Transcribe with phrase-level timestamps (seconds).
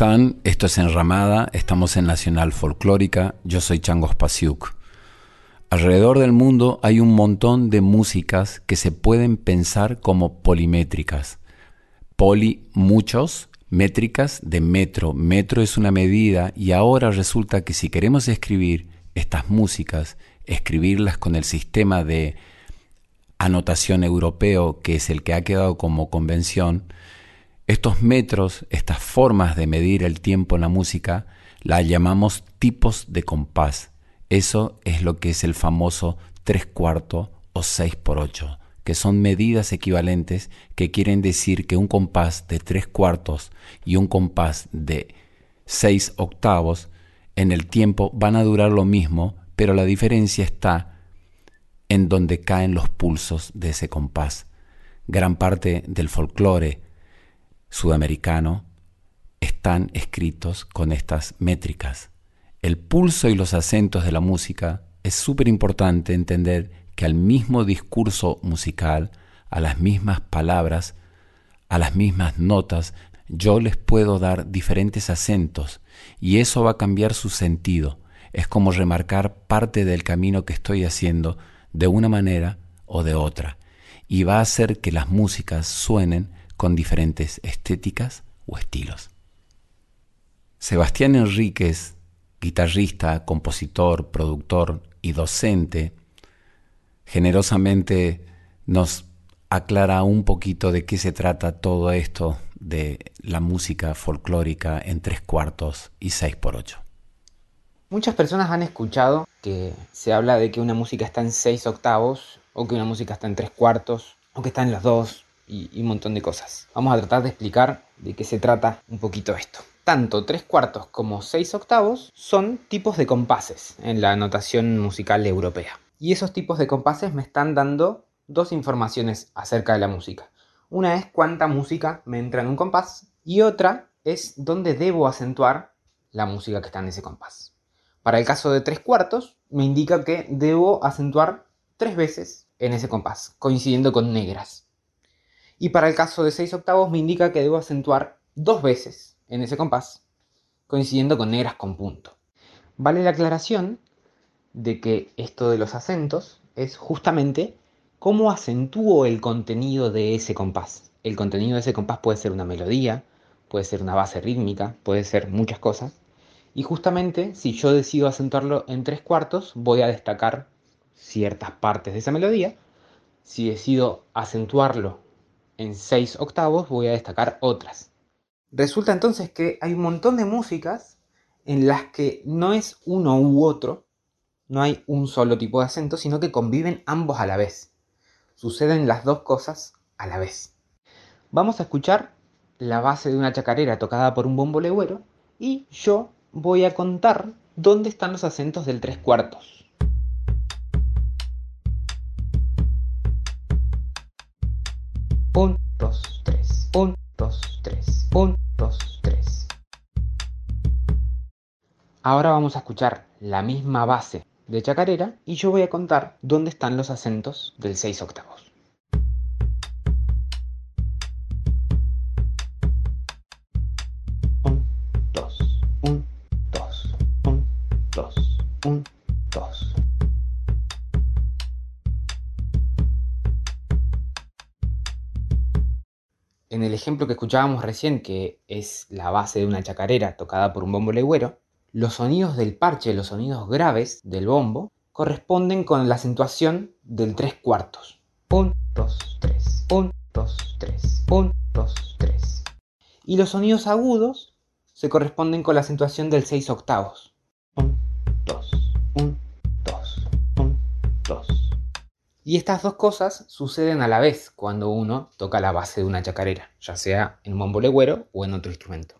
[0.00, 0.36] Están?
[0.44, 4.74] Esto es Enramada, estamos en Nacional Folclórica, yo soy Changos Pasiuk.
[5.68, 11.38] Alrededor del mundo hay un montón de músicas que se pueden pensar como polimétricas.
[12.16, 15.12] Poli, muchos, métricas de metro.
[15.12, 21.36] Metro es una medida y ahora resulta que si queremos escribir estas músicas, escribirlas con
[21.36, 22.36] el sistema de
[23.36, 26.84] anotación europeo, que es el que ha quedado como convención,
[27.66, 31.26] estos metros, estas formas de medir el tiempo en la música,
[31.62, 33.92] las llamamos tipos de compás.
[34.28, 39.20] Eso es lo que es el famoso tres cuartos o 6 por 8, que son
[39.20, 43.50] medidas equivalentes que quieren decir que un compás de tres cuartos
[43.84, 45.14] y un compás de
[45.66, 46.88] 6 octavos
[47.36, 51.00] en el tiempo van a durar lo mismo, pero la diferencia está
[51.88, 54.46] en donde caen los pulsos de ese compás.
[55.06, 56.80] Gran parte del folclore,
[57.70, 58.64] sudamericano
[59.40, 62.10] están escritos con estas métricas.
[62.60, 67.64] El pulso y los acentos de la música es súper importante entender que al mismo
[67.64, 69.10] discurso musical,
[69.48, 70.94] a las mismas palabras,
[71.68, 72.92] a las mismas notas,
[73.28, 75.80] yo les puedo dar diferentes acentos
[76.20, 77.98] y eso va a cambiar su sentido.
[78.32, 81.38] Es como remarcar parte del camino que estoy haciendo
[81.72, 83.56] de una manera o de otra
[84.08, 89.08] y va a hacer que las músicas suenen con diferentes estéticas o estilos.
[90.58, 91.94] Sebastián Enríquez,
[92.38, 95.94] guitarrista, compositor, productor y docente,
[97.06, 98.26] generosamente
[98.66, 99.06] nos
[99.48, 105.22] aclara un poquito de qué se trata todo esto de la música folclórica en tres
[105.22, 106.78] cuartos y seis por ocho.
[107.88, 112.38] Muchas personas han escuchado que se habla de que una música está en seis octavos,
[112.52, 115.80] o que una música está en tres cuartos, o que está en los dos, y,
[115.80, 116.68] un montón de cosas.
[116.74, 119.60] Vamos a tratar de explicar de qué se trata un poquito esto.
[119.84, 125.80] Tanto tres cuartos como seis octavos son tipos de compases en la notación musical europea.
[125.98, 130.30] Y esos tipos de compases me están dando dos informaciones acerca de la música.
[130.68, 135.74] Una es cuánta música me entra en un compás y otra es dónde debo acentuar
[136.12, 137.54] la música que está en ese compás.
[138.02, 141.46] Para el caso de tres cuartos, me indica que debo acentuar
[141.76, 144.69] tres veces en ese compás, coincidiendo con negras.
[145.62, 149.42] Y para el caso de 6 octavos me indica que debo acentuar dos veces en
[149.42, 150.02] ese compás,
[150.66, 152.16] coincidiendo con negras con punto.
[152.78, 153.78] Vale la aclaración
[154.54, 157.58] de que esto de los acentos es justamente
[157.98, 160.92] cómo acentúo el contenido de ese compás.
[161.02, 163.04] El contenido de ese compás puede ser una melodía,
[163.48, 166.00] puede ser una base rítmica, puede ser muchas cosas.
[166.54, 170.48] Y justamente si yo decido acentuarlo en tres cuartos, voy a destacar
[170.94, 172.56] ciertas partes de esa melodía.
[173.24, 175.09] Si decido acentuarlo
[175.60, 177.90] en 6 octavos voy a destacar otras.
[178.50, 180.96] Resulta entonces que hay un montón de músicas
[181.44, 183.84] en las que no es uno u otro,
[184.48, 187.74] no hay un solo tipo de acento, sino que conviven ambos a la vez.
[188.36, 190.54] Suceden las dos cosas a la vez.
[191.30, 192.14] Vamos a escuchar
[192.56, 195.02] la base de una chacarera tocada por un bombo legüero
[195.38, 199.59] y yo voy a contar dónde están los acentos del tres cuartos.
[205.32, 209.48] 1, 2, 3, 1, 2, 3, 1, 2, 3.
[212.02, 216.50] Ahora vamos a escuchar la misma base de chacarera y yo voy a contar dónde
[216.50, 218.49] están los acentos del 6 octavos.
[236.80, 240.92] Ejemplo que escuchábamos recién, que es la base de una chacarera tocada por un bombo
[240.92, 241.38] legüero,
[241.72, 247.34] los sonidos del parche, los sonidos graves del bombo, corresponden con la acentuación del 3
[247.42, 248.00] cuartos.
[248.30, 252.44] 1, 2, 3, 1, 2, 3, 1, 2, 3.
[253.04, 254.34] Y los sonidos agudos
[254.72, 257.14] se corresponden con la acentuación del 6 octavos.
[257.56, 257.76] 1,
[258.24, 258.50] 2,
[258.94, 259.16] 1,
[262.30, 266.00] Y estas dos cosas suceden a la vez cuando uno toca la base de una
[266.00, 268.99] chacarera, ya sea en un bombo legüero o en otro instrumento.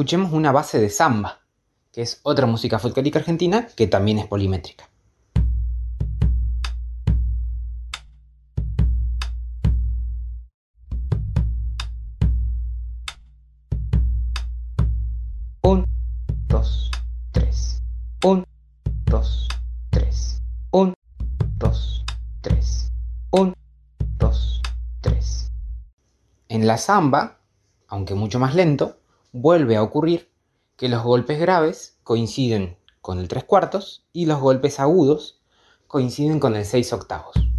[0.00, 1.40] Escuchemos una base de samba,
[1.92, 4.88] que es otra música folclórica argentina que también es polimétrica.
[15.60, 15.84] Un,
[16.48, 16.90] dos,
[17.32, 17.82] tres.
[18.24, 18.46] Un,
[19.04, 19.48] dos,
[19.90, 20.40] tres.
[20.70, 20.94] Un,
[21.58, 22.02] dos,
[22.40, 22.90] tres.
[23.32, 23.54] Un,
[24.18, 24.62] dos,
[25.02, 25.50] tres.
[26.48, 27.36] En la samba,
[27.86, 28.99] aunque mucho más lento,
[29.32, 30.30] vuelve a ocurrir
[30.76, 35.40] que los golpes graves coinciden con el 3 cuartos y los golpes agudos
[35.86, 37.49] coinciden con el 6 octavos.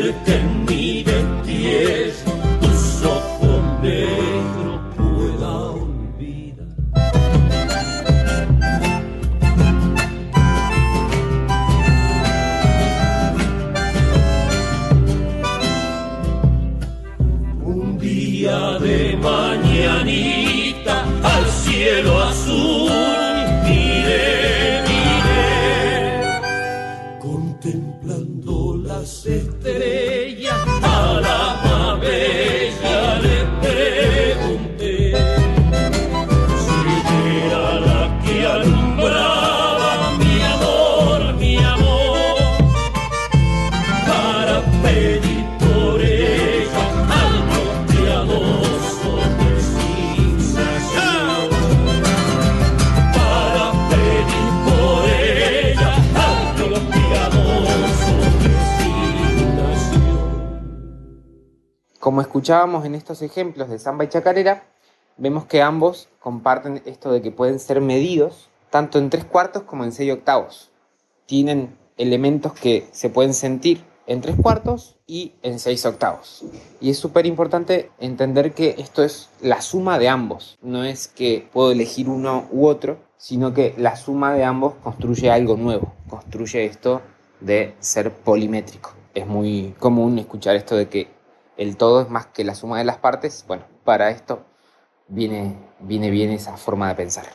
[0.00, 0.99] Puede
[62.40, 64.62] escuchábamos en estos ejemplos de samba y chacarera,
[65.18, 69.84] vemos que ambos comparten esto de que pueden ser medidos tanto en tres cuartos como
[69.84, 70.70] en seis octavos.
[71.26, 76.42] Tienen elementos que se pueden sentir en tres cuartos y en seis octavos.
[76.80, 80.56] Y es súper importante entender que esto es la suma de ambos.
[80.62, 85.30] No es que puedo elegir uno u otro, sino que la suma de ambos construye
[85.30, 85.92] algo nuevo.
[86.08, 87.02] Construye esto
[87.42, 88.94] de ser polimétrico.
[89.14, 91.19] Es muy común escuchar esto de que
[91.60, 93.44] el todo es más que la suma de las partes.
[93.46, 94.46] Bueno, para esto
[95.08, 97.26] viene, viene bien esa forma de pensar.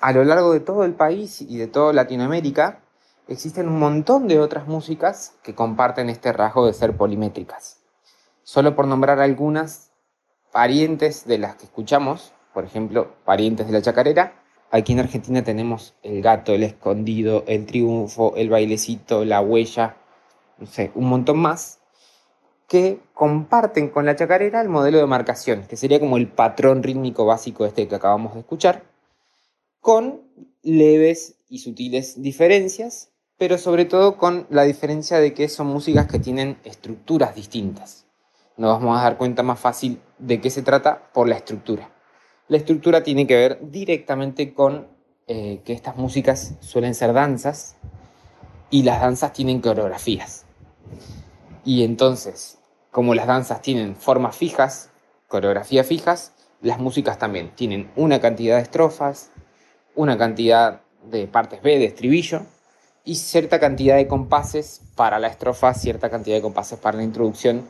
[0.00, 2.78] A lo largo de todo el país y de toda Latinoamérica
[3.26, 7.82] existen un montón de otras músicas que comparten este rasgo de ser polimétricas.
[8.44, 9.90] Solo por nombrar algunas
[10.52, 15.96] parientes de las que escuchamos, por ejemplo, parientes de la chacarera, aquí en Argentina tenemos
[16.04, 19.96] el gato, el escondido, el triunfo, el bailecito, la huella,
[20.58, 21.80] no sé, un montón más,
[22.68, 27.24] que comparten con la chacarera el modelo de marcación, que sería como el patrón rítmico
[27.24, 28.84] básico este que acabamos de escuchar,
[29.80, 30.22] con
[30.62, 36.18] leves y sutiles diferencias, pero sobre todo con la diferencia de que son músicas que
[36.18, 38.06] tienen estructuras distintas.
[38.56, 41.90] Nos vamos a dar cuenta más fácil de qué se trata por la estructura.
[42.48, 44.88] La estructura tiene que ver directamente con
[45.26, 47.76] eh, que estas músicas suelen ser danzas
[48.70, 50.46] y las danzas tienen coreografías.
[51.64, 52.55] Y entonces,
[52.96, 54.88] como las danzas tienen formas fijas,
[55.28, 59.32] coreografías fijas, las músicas también tienen una cantidad de estrofas,
[59.94, 62.40] una cantidad de partes B, de estribillo,
[63.04, 67.68] y cierta cantidad de compases para la estrofa, cierta cantidad de compases para la introducción,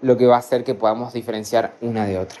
[0.00, 2.40] lo que va a hacer que podamos diferenciar una de otra.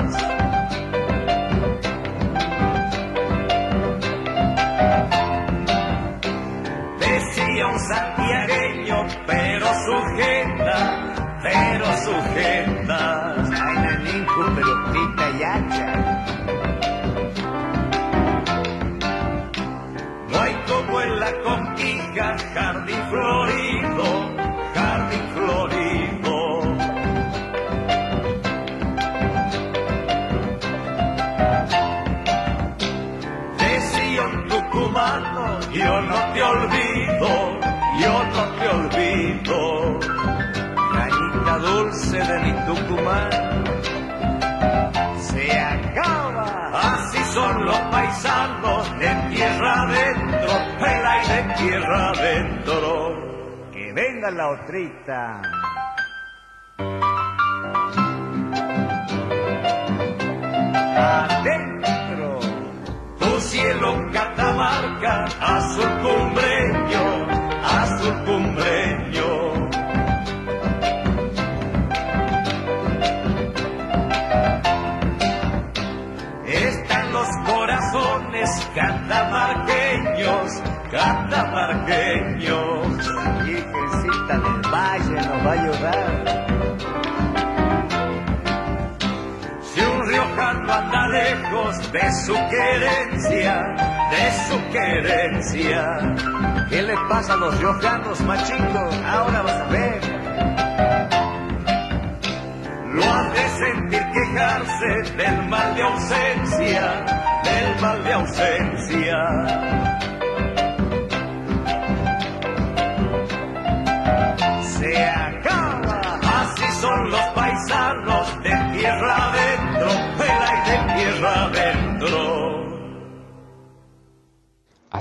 [7.21, 13.35] parecía un santiagueño, pero sujeta, pero sujeta.
[13.61, 15.87] Ay, naninco, pero pita y hacha.
[20.29, 23.70] Voy como en la conquija, jardín florido
[45.19, 46.71] se acaba.
[46.73, 53.71] Así son los paisanos de tierra adentro, y de tierra adentro.
[53.71, 55.41] Que venga la otrita.
[60.97, 62.39] Adentro,
[63.19, 67.27] tu cielo catamarca, azul cumbreño,
[67.63, 69.10] azul cumbreño.
[80.91, 82.87] Catamarqueños.
[83.45, 86.07] Virgencita del Valle nos va a ayudar.
[89.61, 93.53] Si un riojano anda lejos de su querencia,
[94.11, 95.81] de su querencia.
[96.69, 98.89] ¿Qué le pasa a los riojanos, machito?
[99.07, 100.01] Ahora vas a ver.
[102.93, 107.05] Lo hace sentir quejarse del mal de ausencia
[107.43, 109.90] del mal de ausencia.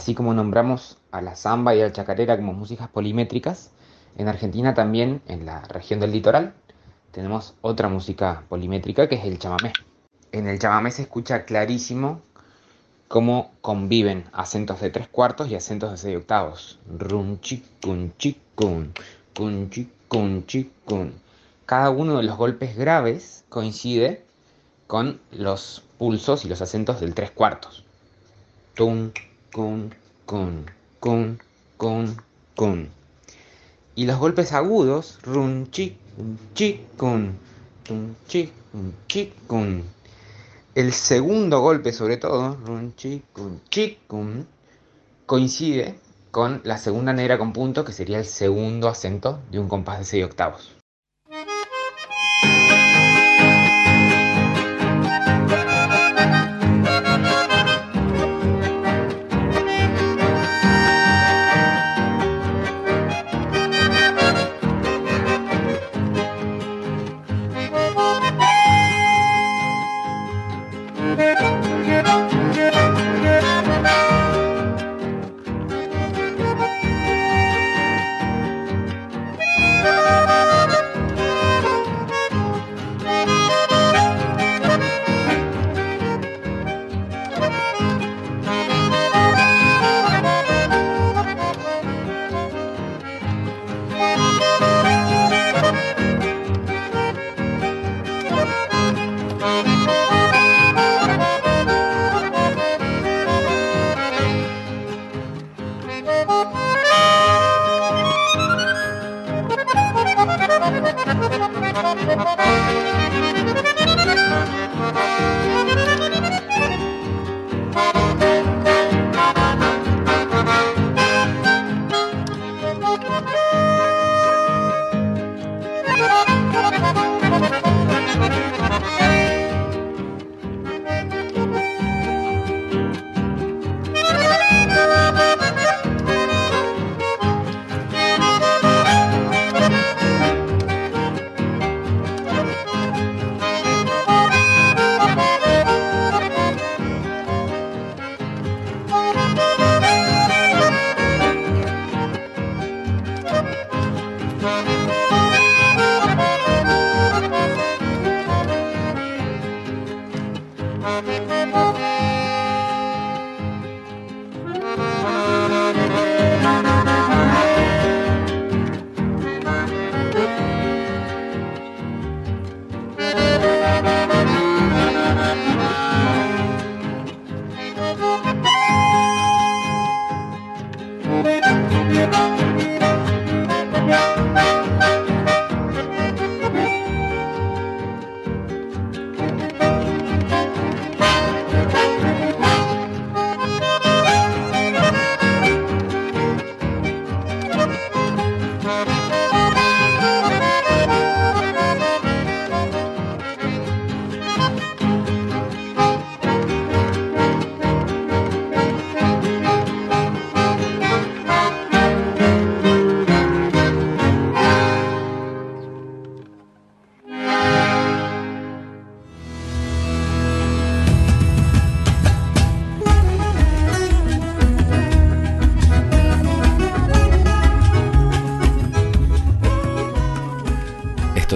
[0.00, 3.70] Así como nombramos a la samba y a la chacarera como músicas polimétricas,
[4.16, 6.54] en Argentina también, en la región del litoral,
[7.10, 9.74] tenemos otra música polimétrica que es el chamamé.
[10.32, 12.22] En el chamamé se escucha clarísimo
[13.08, 16.78] cómo conviven acentos de tres cuartos y acentos de seis octavos.
[16.88, 18.94] Run, chicun, chicun,
[19.36, 21.12] cun, chicun, chicun.
[21.66, 24.24] Cada uno de los golpes graves coincide
[24.86, 27.84] con los pulsos y los acentos del tres cuartos.
[28.72, 29.12] Tun,
[29.52, 29.94] cun,
[30.26, 30.66] cun,
[31.00, 31.38] cun,
[31.76, 32.16] cun,
[32.54, 32.88] cun.
[33.94, 37.38] Y los golpes agudos, run, chicun, chicun,
[37.84, 39.84] tun, chicun, chicun
[40.74, 42.56] el segundo golpe, sobre todo,
[45.26, 45.98] coincide
[46.30, 50.04] con la segunda negra con punto, que sería el segundo acento de un compás de
[50.04, 50.79] 6 octavos.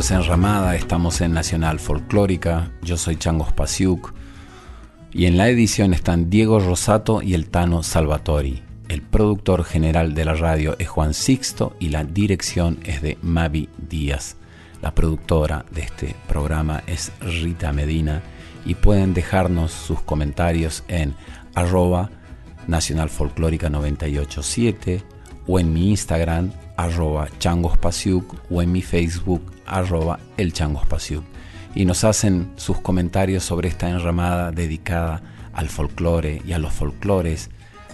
[0.05, 4.13] Es Enramada, estamos en Nacional Folclórica, yo soy Changos Pasiuk
[5.11, 8.63] y en la edición están Diego Rosato y el Tano Salvatori.
[8.91, 13.71] El productor general de la radio es Juan Sixto y la dirección es de Mavi
[13.79, 14.37] Díaz.
[14.83, 18.21] La productora de este programa es Rita Medina
[18.67, 21.15] y pueden dejarnos sus comentarios en
[21.55, 22.11] arroba
[22.67, 25.03] Nacional Folclórica 987
[25.47, 30.53] o en mi Instagram arroba changospasiuk o en mi Facebook arroba el
[31.75, 35.23] y nos hacen sus comentarios sobre esta enramada dedicada
[35.53, 37.51] al folclore y a los folclores,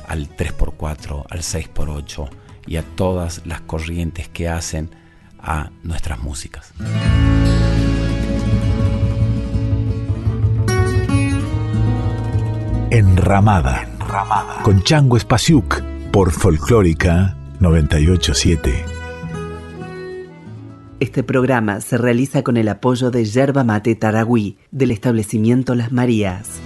[0.07, 2.29] al 3x4, al 6x8
[2.67, 4.91] y a todas las corrientes que hacen
[5.39, 6.73] a nuestras músicas.
[12.91, 14.63] Enramada, Enramada.
[14.63, 15.81] con Chango Espasiuk
[16.11, 19.00] por Folclórica 987.
[21.01, 26.61] Este programa se realiza con el apoyo de Yerba Mate Taragüí del establecimiento Las Marías.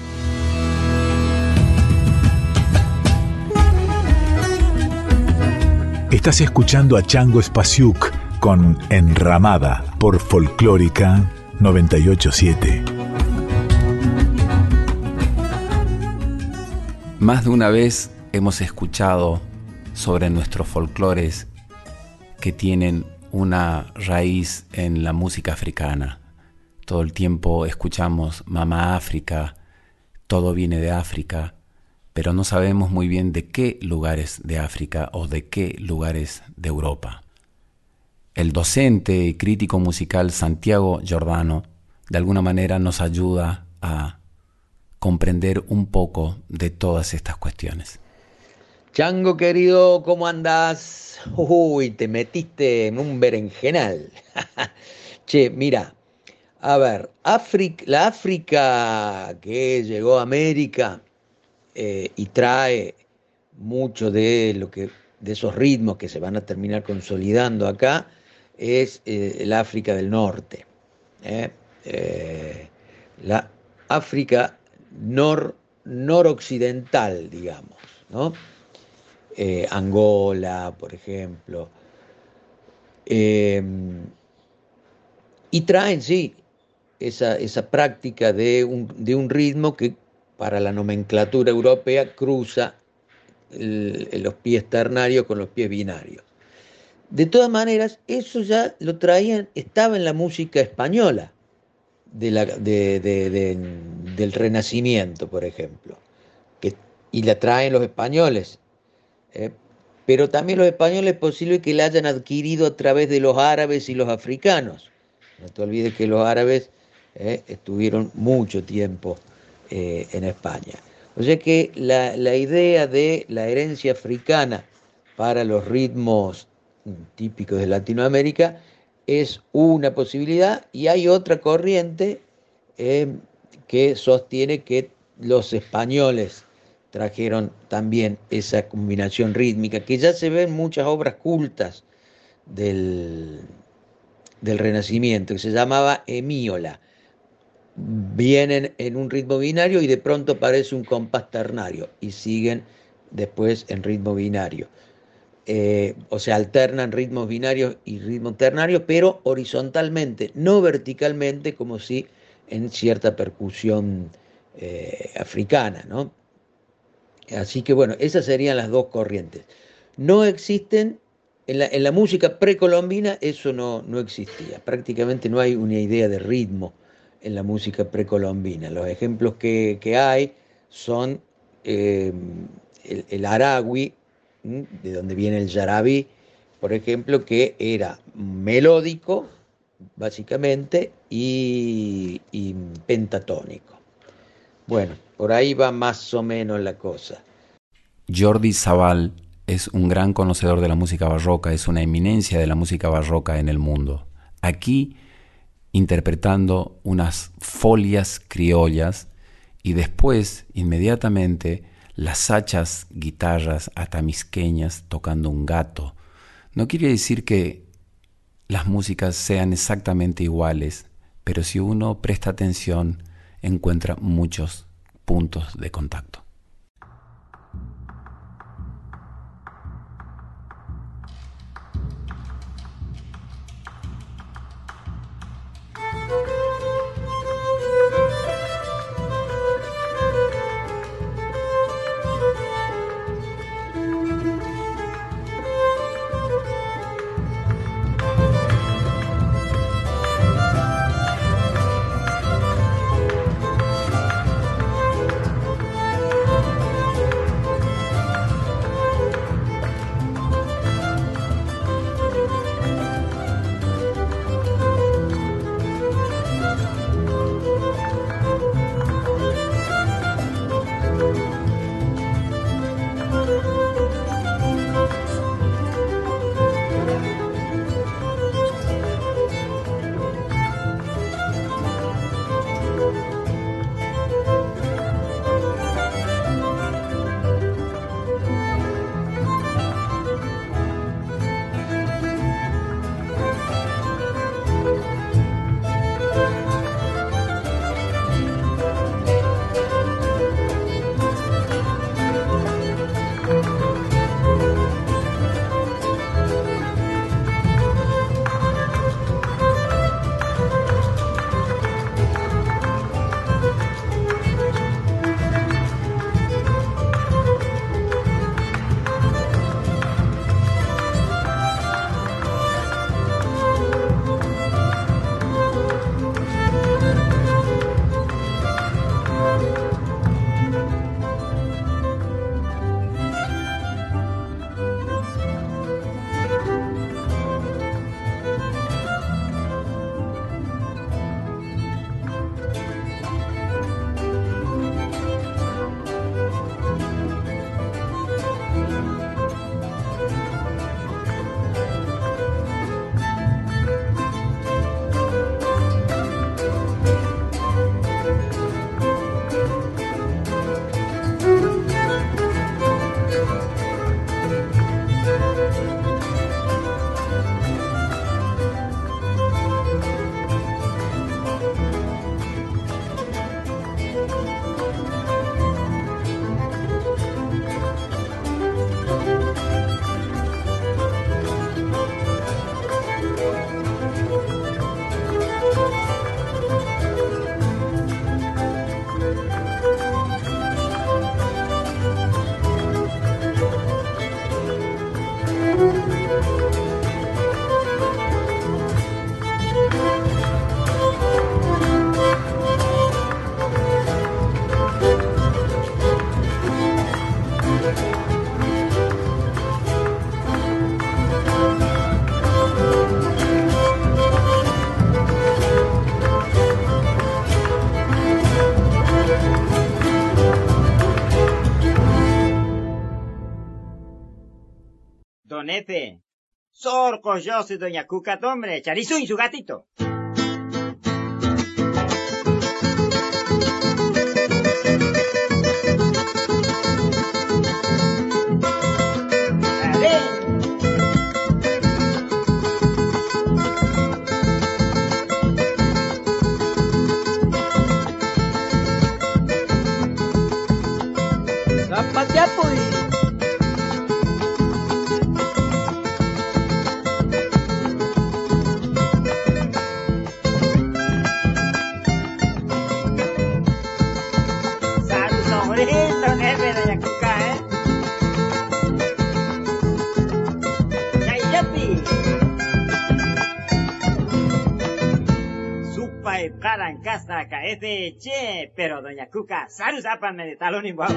[6.11, 12.83] Estás escuchando a Chango Espasiuk con Enramada por Folclórica 987.
[17.20, 19.40] Más de una vez hemos escuchado
[19.92, 21.47] sobre nuestros folclores
[22.40, 26.20] que tienen una raíz en la música africana.
[26.87, 29.57] Todo el tiempo escuchamos Mamá África,
[30.29, 31.57] todo viene de África,
[32.12, 36.68] pero no sabemos muy bien de qué lugares de África o de qué lugares de
[36.68, 37.25] Europa.
[38.37, 41.64] El docente y crítico musical Santiago Giordano
[42.11, 44.20] de alguna manera nos ayuda a
[45.01, 47.99] comprender un poco de todas estas cuestiones.
[48.95, 51.19] Chango querido, ¿cómo andás?
[51.37, 54.09] Uy, te metiste en un berenjenal.
[55.27, 55.93] che, mira,
[56.61, 57.11] a ver,
[57.87, 61.03] la África que llegó a América
[61.75, 62.95] eh, y trae
[63.59, 68.07] mucho de lo que de esos ritmos que se van a terminar consolidando acá
[68.57, 70.67] es eh, el África del Norte.
[71.25, 71.51] ¿eh?
[73.25, 73.51] la
[73.89, 74.57] África
[74.93, 77.79] nor, noroccidental, digamos,
[78.09, 78.33] ¿no?
[79.37, 81.68] Eh, Angola, por ejemplo.
[83.07, 84.05] Em,
[85.51, 86.35] y traen, sí,
[87.01, 89.94] esa, esa práctica de un, de un, ritmo que
[90.37, 92.77] para la nomenclatura europea cruza
[93.51, 96.25] los pies ternarios con los pies binarios.
[97.11, 101.33] De todas maneras, eso ya lo traían, estaba en la música española
[102.12, 105.99] de la, del Renacimiento, por ejemplo,
[107.12, 108.59] y la traen los españoles
[109.35, 109.51] eh,
[110.07, 113.88] pero también los españoles es posible que la hayan adquirido a través de los árabes
[113.88, 114.90] y los africanos.
[115.40, 116.70] No te olvides que los árabes
[117.14, 119.16] eh, estuvieron mucho tiempo
[119.70, 120.75] eh, en España.
[121.16, 124.64] O sea que la, la, idea de la herencia africana
[125.16, 126.49] para los ritmos
[127.14, 128.61] típicos de Latinoamérica
[129.07, 132.20] es una posibilidad y hay otra corriente
[132.77, 136.44] que sostiene que los españoles
[136.95, 141.83] trajeron también esa combinación rítmica, que ya se ve en muchas obras cultas
[142.47, 143.41] del,
[144.41, 146.79] del Renacimiento, que se llamaba Emíola.
[147.75, 152.63] Vienen en un ritmo binario y de pronto aparece un compás ternario y siguen
[153.11, 154.69] después en ritmo binario.
[155.47, 162.07] Eh, o sea, alternan ritmos binarios y ritmos ternarios, pero horizontalmente, no verticalmente como si
[162.47, 164.11] en cierta percusión
[164.57, 166.13] eh, africana, ¿no?
[167.33, 169.45] Así que bueno, esas serían las dos corrientes.
[169.97, 170.99] No existen,
[171.47, 176.73] en la, música precolombina eso no, no existía, prácticamente no hay una idea de ritmo
[177.23, 178.71] en la música precolombina.
[178.71, 180.33] Los ejemplos que, hay
[180.69, 181.21] son
[181.65, 182.47] em,
[182.85, 183.93] el, el,
[184.83, 186.07] de donde viene el yarabí,
[186.61, 189.27] por ejemplo, que era melódico,
[189.97, 192.21] básicamente, y
[192.87, 193.79] pentatónico.
[194.67, 197.22] Bueno, por ahí va más o menos la cosa.
[198.14, 199.12] Jordi Zabal
[199.46, 203.38] es un gran conocedor de la música barroca, es una eminencia de la música barroca
[203.38, 204.07] en el mundo.
[204.40, 204.96] Aquí
[205.72, 209.09] interpretando unas folias criollas
[209.62, 211.64] y después, inmediatamente,
[211.96, 215.94] las hachas guitarras atamisqueñas tocando un gato.
[216.55, 217.64] No quiere decir que
[218.46, 220.87] las músicas sean exactamente iguales,
[221.24, 223.03] pero si uno presta atención,
[223.42, 224.66] encuentra muchos
[225.05, 226.24] puntos de contacto.
[426.57, 429.67] Sorco, yo soy doña Cuca, hombre, charizo y su gatito.
[476.95, 480.95] Casa KF, che, pero doña Cuca, saru zapan me de talón igual.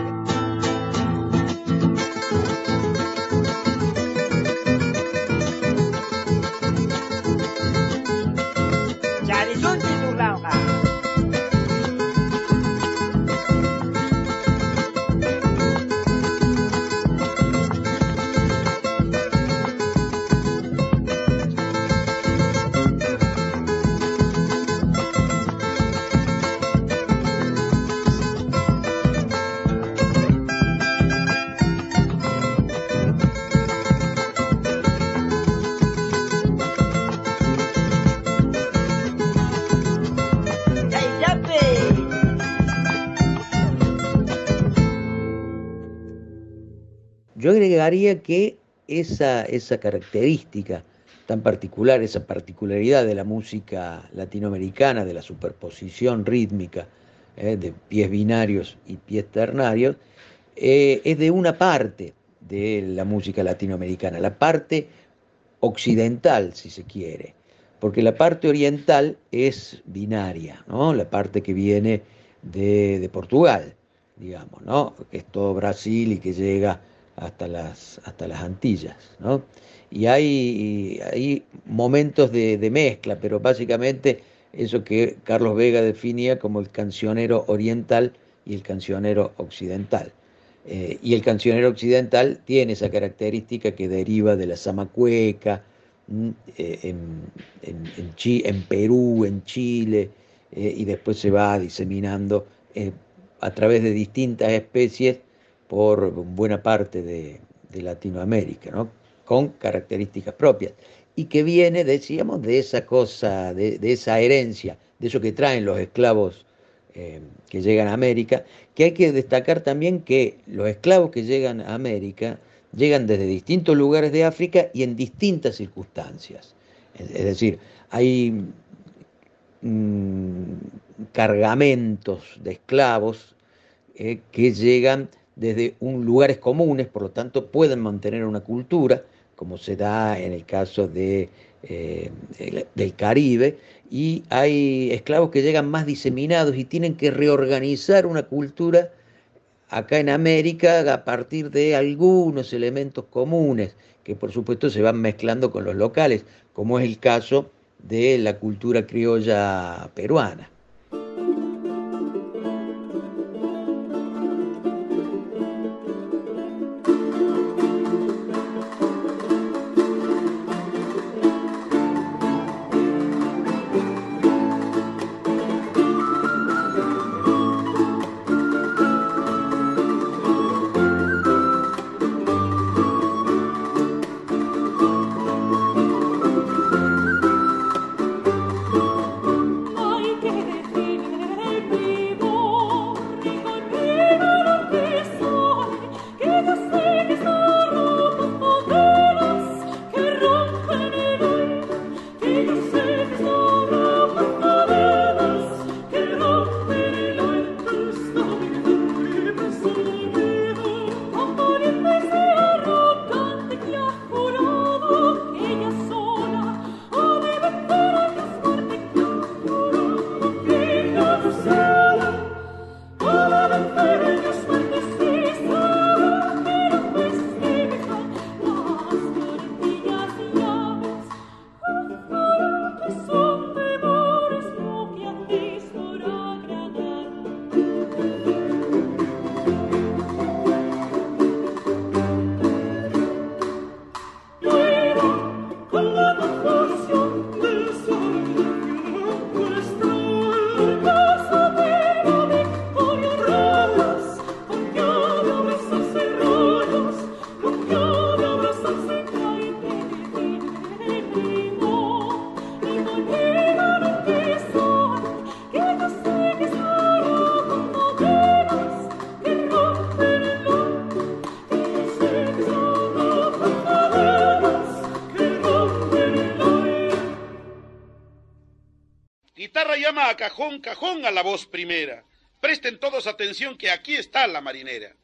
[48.24, 50.84] Que esa, esa característica
[51.26, 56.88] tan particular, esa particularidad de la música latinoamericana, de la superposición rítmica
[57.38, 59.96] eh, de pies binarios y pies ternarios,
[60.56, 64.88] eh, es de una parte de la música latinoamericana, la parte
[65.60, 67.36] occidental, si se quiere,
[67.80, 70.94] porque la parte oriental es binaria, ¿no?
[70.94, 72.04] la parte que viene
[72.42, 73.76] de, de Portugal,
[74.18, 74.94] digamos, ¿no?
[75.12, 76.82] que es todo Brasil y que llega
[77.18, 79.44] hasta las, hasta las Antillas, ¿no?
[79.90, 84.22] Y hay, hay momentos de, mezcla, pero básicamente
[84.54, 88.14] eso que Carlos Vega definía como el cancionero oriental
[88.46, 90.12] y el cancionero occidental.
[90.66, 95.64] Eh, y el cancionero occidental tiene esa característica que deriva de la zamacueca,
[96.58, 97.22] eh, en,
[97.64, 100.10] en, Perú, en Chile,
[100.52, 102.46] eh, y después se va diseminando
[103.40, 105.20] a través de distintas especies
[105.68, 107.42] por buena parte de,
[107.74, 108.90] Latinoamérica, ¿no?
[109.24, 110.74] con características propias,
[111.16, 115.78] y que viene, decíamos, de esa cosa, de, esa herencia, de eso que traen los
[115.80, 116.46] esclavos
[116.96, 121.62] eh, que llegan a América, que hay que destacar también que los esclavos que llegan
[121.62, 122.40] a América
[122.76, 126.56] llegan desde distintos lugares de África y en distintas circunstancias.
[126.98, 128.44] Es, decir, hay
[129.62, 130.54] mm,
[131.12, 133.36] cargamentos de esclavos
[133.96, 139.04] eh, que llegan desde un lugares comunes, por lo tanto pueden mantener una cultura,
[139.36, 141.30] como se da en el caso de,
[141.64, 142.12] eh,
[142.76, 143.58] del Caribe,
[143.90, 148.92] y hay esclavos que llegan más diseminados y tienen que reorganizar una cultura
[149.70, 155.52] acá en América a partir de algunos elementos comunes, que por supuesto se van mezclando
[155.52, 157.52] con los locales, como es el caso
[157.84, 160.50] de la cultura criolla peruana.
[280.10, 282.04] A cajón, cajón a la voz primera.
[282.42, 284.96] Presten todos atención que aquí está la marinera.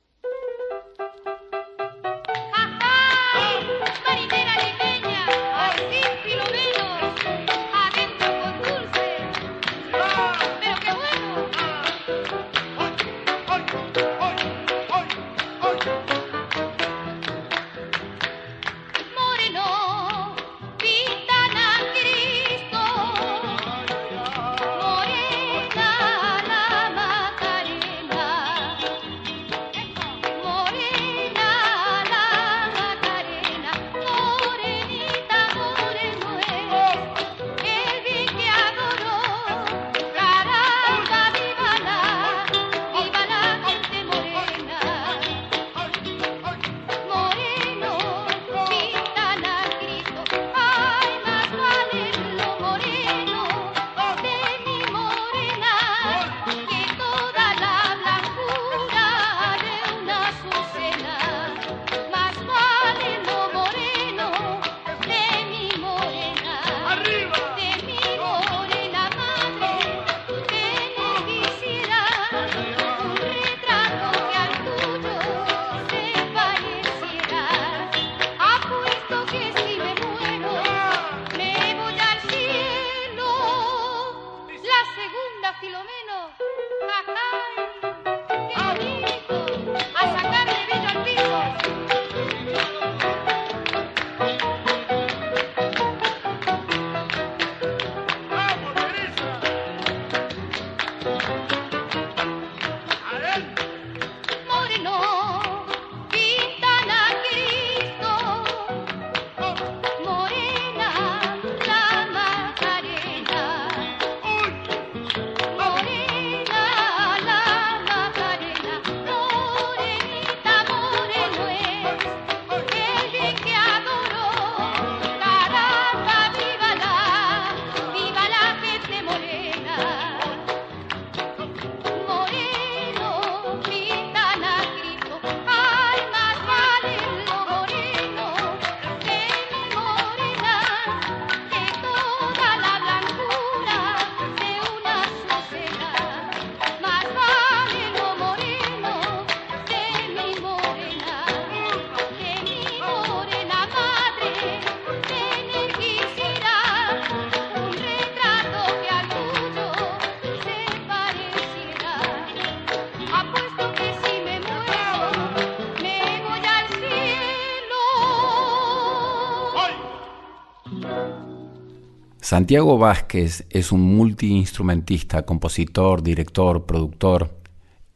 [172.33, 177.39] Santiago Vázquez es un multiinstrumentista, compositor, director, productor,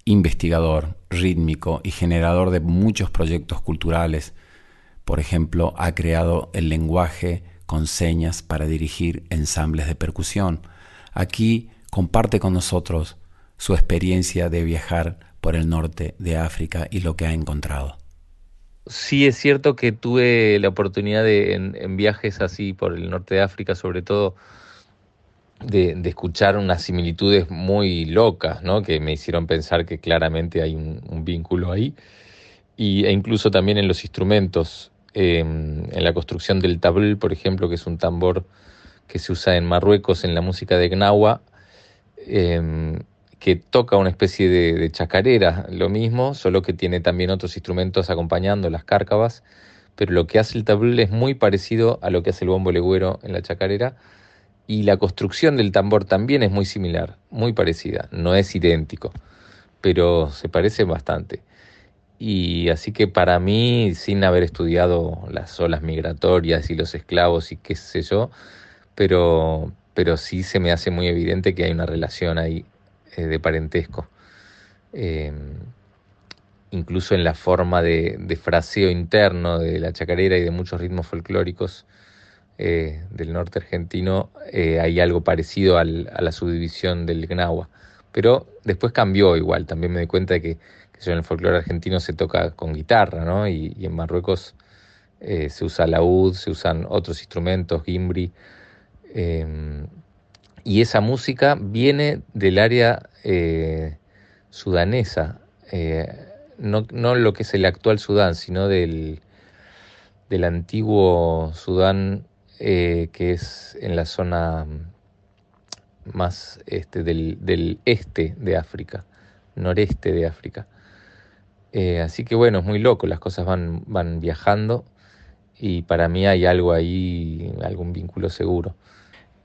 [0.06, 4.36] investigador, rítmico y generador de muchos proyectos culturales.
[5.06, 10.62] Por ejemplo, ha creado el lenguaje con señas para dirigir ensambles de percusión.
[11.14, 13.18] Aquí comparte con nosotros
[13.58, 17.98] su experiencia de viajar por el norte de África y lo que ha encontrado
[18.90, 23.42] sí es cierto que tuve la oportunidad de, en, viajes así por el norte de
[23.42, 24.36] África, sobre todo,
[25.66, 28.82] de, escuchar unas similitudes muy locas, ¿no?
[28.82, 31.94] Que me hicieron pensar que claramente hay un, vínculo ahí.
[32.78, 37.70] Y, e incluso también en los instrumentos, em, en la construcción del tabl, por ejemplo,
[37.70, 38.46] que es un tambor
[39.08, 41.42] que se usa en Marruecos en la música de Gnawa.
[42.28, 43.00] Em,
[43.40, 48.70] que toca una especie de, chacarera, lo mismo, solo que tiene también otros instrumentos acompañando,
[48.70, 49.44] las cárcavas,
[49.96, 52.72] pero lo que hace el tablil es muy parecido a lo que hace el bombo
[52.72, 53.96] legüero en la chacarera,
[54.68, 59.14] y la construcción del tambor también es muy similar, muy parecida, no es idéntico,
[59.82, 61.42] pero se parece bastante.
[62.20, 67.58] Y así que para mí, sin haber estudiado las olas migratorias y los esclavos y
[67.58, 68.32] qué sé yo,
[68.96, 72.66] pero, pero sí se me hace muy evidente que hay una relación ahí
[73.26, 74.08] de parentesco.
[74.94, 75.32] Eh,
[76.72, 81.86] incluso en la forma de, fraseo interno de la chacarera y de muchos ritmos folclóricos
[82.58, 87.70] eh, del norte argentino, hay algo parecido a la subdivisión del Gnawa.
[88.12, 90.58] Pero después cambió igual, también me di cuenta de que,
[91.06, 93.48] en el folclore argentino se toca con guitarra, ¿no?
[93.48, 94.56] Y, en Marruecos
[95.20, 98.32] se usa laúd, se usan otros instrumentos, gimbri
[100.68, 103.98] y esa música viene del área eh,
[104.50, 105.40] sudanesa,
[105.72, 109.22] eh, no, lo que es el actual Sudán, sino del,
[110.30, 112.26] del antiguo Sudán
[112.60, 114.68] eh, que es en la zona
[116.04, 119.06] más este, del, este de África,
[119.56, 120.68] noreste de África.
[121.72, 124.84] Eh, así que bueno, es muy loco, las cosas van, van viajando
[125.58, 128.76] y para mí hay algo ahí, algún vínculo seguro.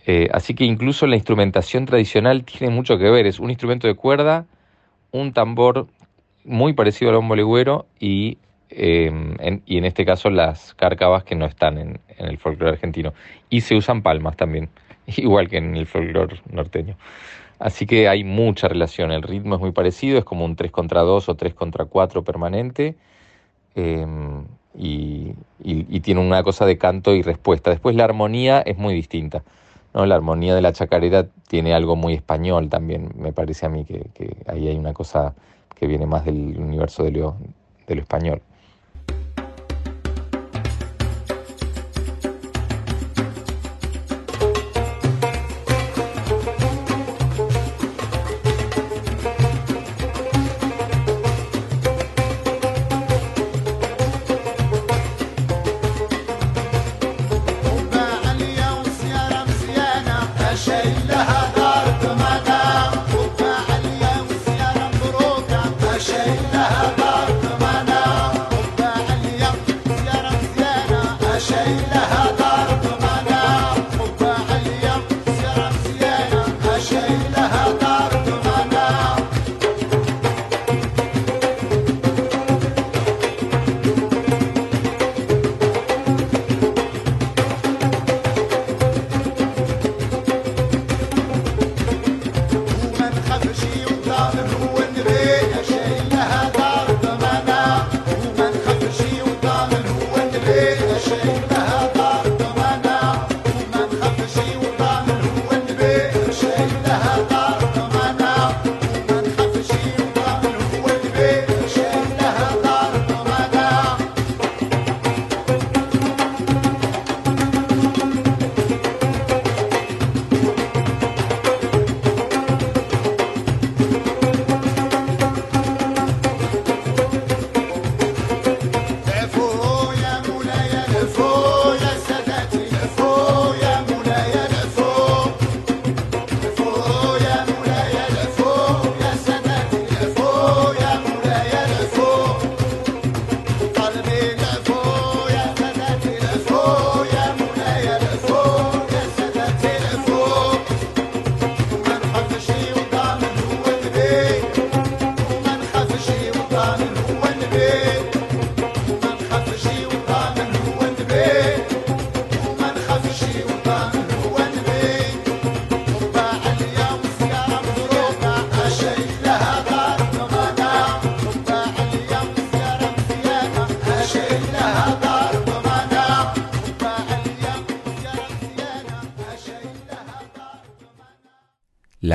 [0.06, 3.94] Eh, así que incluso la instrumentación tradicional tiene mucho que ver, es un instrumento de
[3.94, 4.46] cuerda,
[5.12, 5.86] un tambor
[6.44, 8.38] muy parecido al bombo legüero y,
[8.70, 13.12] em, en, y en este caso las cárcavas que no están en, el folclore argentino.
[13.48, 14.68] Y se usan palmas también,
[15.06, 16.96] igual que en el folclore norteño.
[17.58, 21.02] Así que hay mucha relación, el ritmo es muy parecido, es como un 3 contra
[21.02, 22.96] 2 o 3 contra 4 permanente.
[23.74, 24.44] Em,
[24.76, 25.34] y,
[26.00, 27.70] tiene una cosa de canto y respuesta.
[27.70, 29.44] Después la armonía es muy distinta.
[29.94, 30.06] ¿No?
[30.06, 34.06] La armonía de la chacarera tiene algo muy español también, me parece a mí que,
[34.14, 35.34] que ahí hay una cosa
[35.74, 37.36] que viene más del universo de lo,
[37.86, 38.42] de lo español.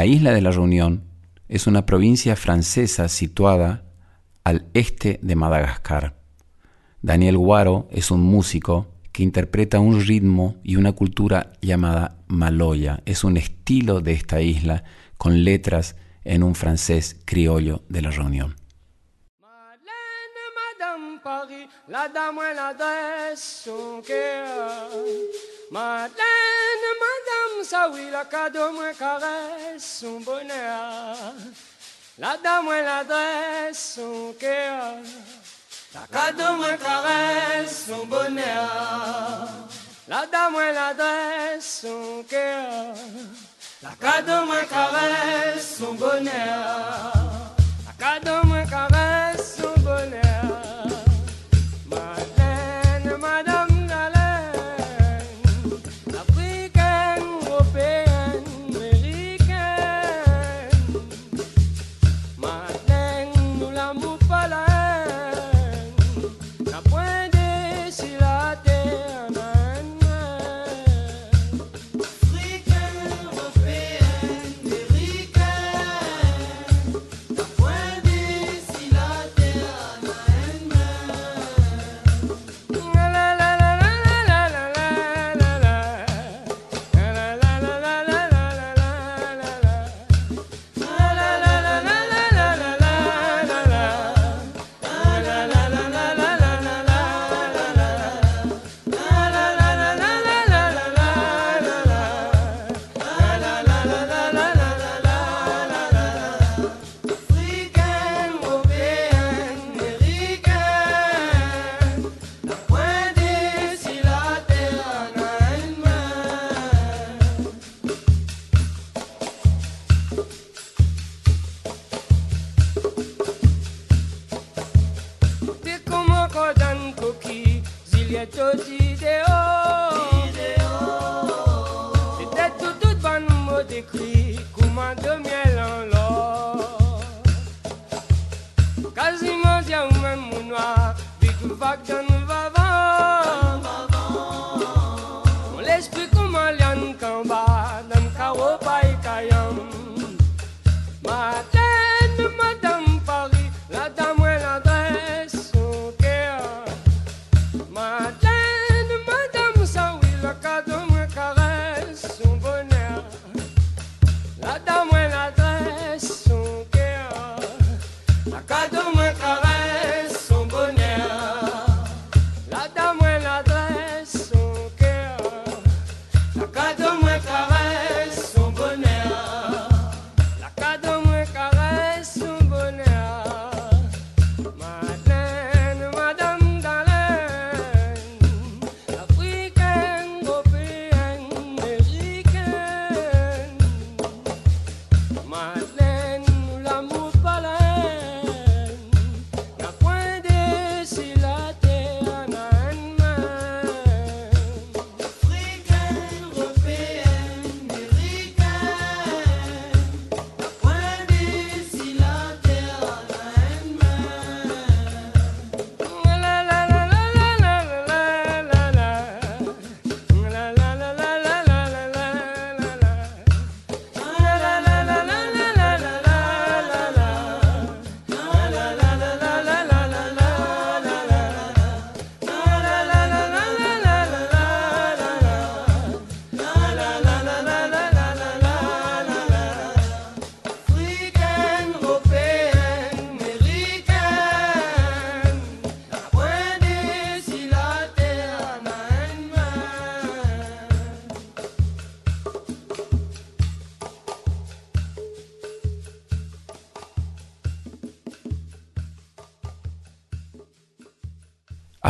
[0.07, 1.03] Isla de la Reunión
[1.47, 3.83] es una provincia francesa situada
[4.43, 6.15] al este de Madagascar.
[7.01, 13.01] Daniel Guaro es un músico que interpreta un ritmo y una cultura llamada maloya.
[13.05, 14.83] Es un estilo de esta isla
[15.17, 18.55] con letras en un francés criollo de la Reunión.
[27.57, 31.15] Madame, ça oui, la cadeau, moi caresse son bonheur.
[32.19, 34.97] La dame, elle adresse son cœur.
[35.93, 39.49] La cadeau, moi caresse son bonheur.
[40.07, 42.93] La dame, elle adresse son cœur.
[43.81, 47.13] La cadeau, moi caresse son bonheur.
[47.87, 50.26] La cadeau, moi caresse son bonheur.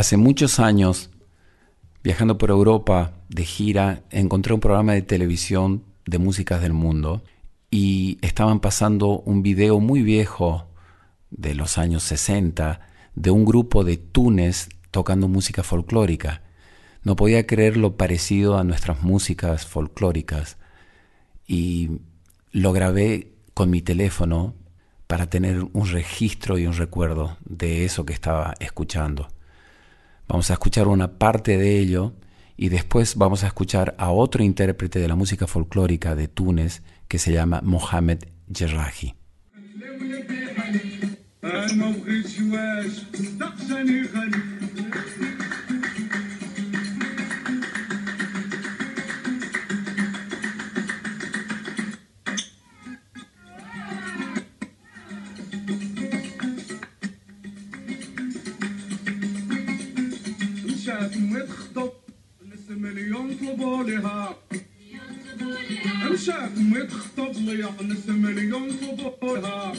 [0.07, 1.09] Hace muchos años,
[2.01, 7.25] viajando por Europa de gira, encontré un programa de televisión de músicas del mundo
[7.71, 10.69] y estaban pasando un video muy viejo
[11.29, 12.79] de los años 60
[13.15, 16.41] de un grupo de Túnez tocando música folclórica.
[17.03, 20.55] No podía creer lo parecido a nuestras músicas folclóricas
[21.45, 21.99] y
[22.53, 24.55] lo grabé con mi teléfono
[25.05, 29.27] para tener un registro y un recuerdo de eso que estaba escuchando.
[30.27, 32.13] Vamos a escuchar una parte de ello
[32.57, 37.19] y después vamos a escuchar a otro intérprete de la música folclórica de Túnez que
[37.19, 39.15] se llama Mohamed Gerrahi.
[62.77, 64.35] مليون طلبوا لها
[66.11, 69.73] مشات متخطب لي نس مليون طلبوا لها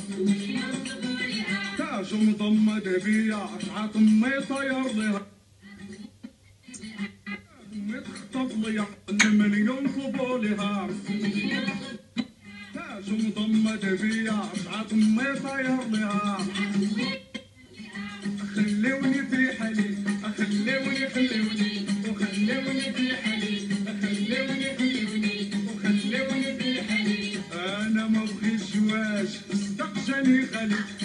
[1.79, 5.27] تاج مضمد بيا عشعة امي طير لها
[7.73, 8.85] متخطب لي
[9.31, 10.89] مليون طلبوا لها
[12.75, 16.39] تاج مضمد بيا عشعة امي طير لها
[18.55, 19.95] خلوني في حالي
[20.37, 21.98] خلوني خلوني
[22.49, 23.69] وخلوني في حالي
[24.03, 24.65] خلوني
[25.83, 28.27] خلوني في حالي أنا ما
[28.93, 30.75] واش استقشني خلي.
[30.77, 30.98] بالعوينة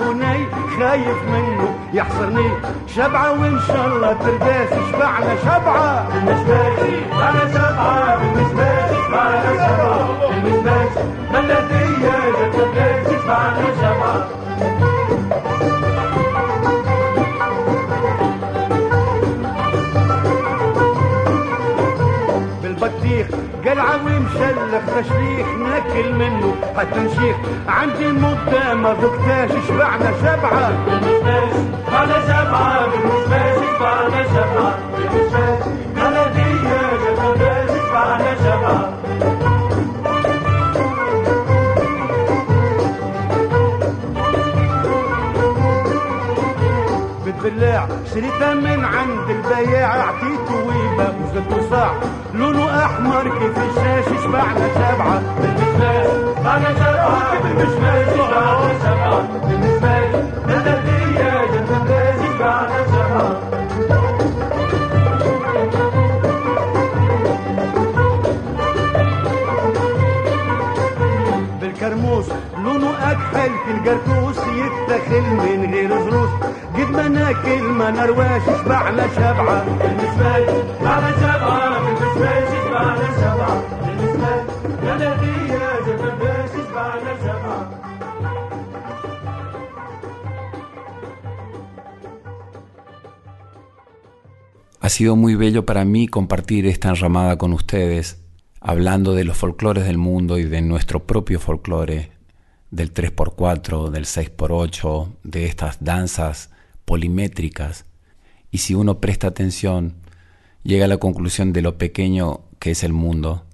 [0.00, 0.46] هوني
[0.78, 2.50] خايف منه يحصرني
[2.86, 10.30] شبعة وإن شاء الله ترداس شبعنا شبعة بالنسبة لي أنا شبعة بالنسبة لي شبعنا شبعة
[10.30, 10.90] بالنسبة لي
[11.32, 14.95] بلدية ترداس شبعنا شبعة
[23.66, 27.36] قلعة ومشلخ تشليخ ناكل منه حتى نشيخ
[27.68, 30.72] عندي مدة ما ذقتاش شبعنا شبعة
[31.92, 32.86] على سبعة.
[32.86, 34.24] بالمشماش على
[35.96, 38.92] بلدية جت على سبعة.
[47.24, 50.15] بالبلاع شريتها من عند البياع.
[50.66, 51.94] ويبقى مشكلته ساعة
[52.34, 56.06] لونه أحمر كيف الشاش شبعنا شبعة بالمشماش
[56.40, 60.14] أنا شبعة بالمشماش شبعنا شبعة بالمشماش
[60.46, 63.40] بلدية يا النباش شبعنا شبعة
[71.60, 72.26] بالكرموس
[72.64, 76.30] لونه أكحل في الجرتوس يتخل من غير ظروف
[76.95, 80.49] قد ما ناكل ما نرواش شبعنا شبعه بالمشماش
[80.81, 84.43] على سبعة بالمشماش على سبعة بالمشماش
[84.81, 87.81] بلدية جت على سبعة
[94.83, 98.17] Ha sido muy bello para mí compartir esta enramada con ustedes,
[98.59, 102.11] hablando de los folclores del mundo y de nuestro propio folclore,
[102.71, 106.49] del 3x4, del 6x8, de estas danzas
[106.86, 107.84] polimétricas.
[108.50, 109.96] Y si uno presta atención,
[110.62, 113.44] llega a la conclusión de lo pequeño que es el mundo,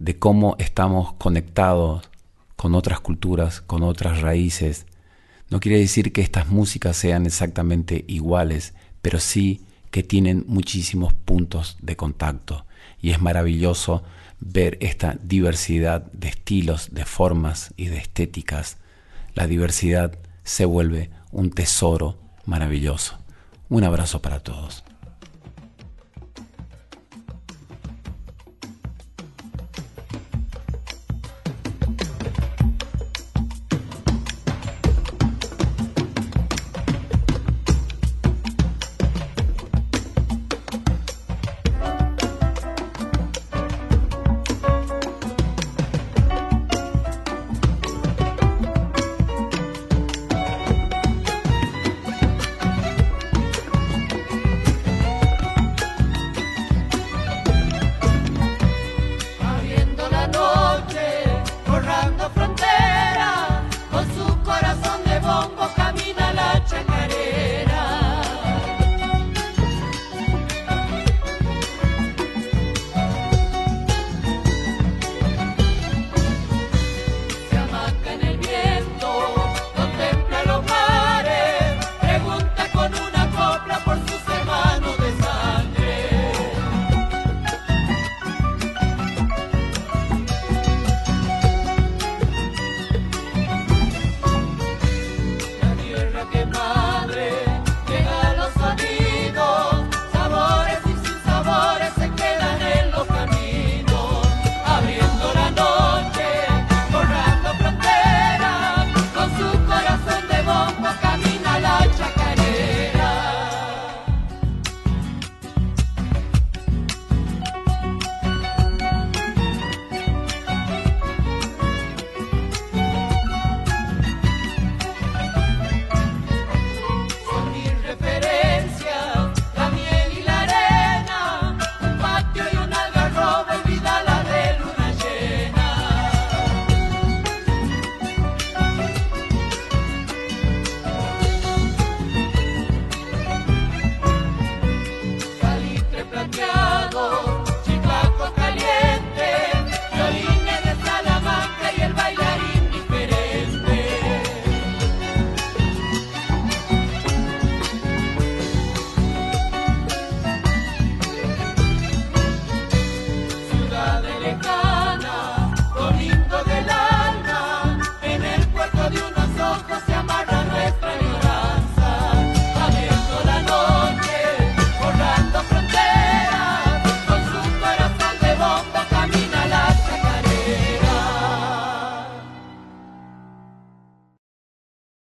[0.00, 2.10] de cómo estamos conectados
[2.56, 4.86] con otras culturas, con otras raíces.
[5.48, 11.76] No quiere decir que estas músicas sean exactamente iguales, pero sí que tienen muchísimos puntos
[11.80, 12.66] de contacto.
[13.00, 14.02] Y es maravilloso
[14.40, 18.78] ver esta diversidad de estilos, de formas y de estéticas.
[19.34, 22.18] La diversidad se vuelve un tesoro
[22.48, 23.18] maravilloso.
[23.68, 24.82] Un abrazo para todos.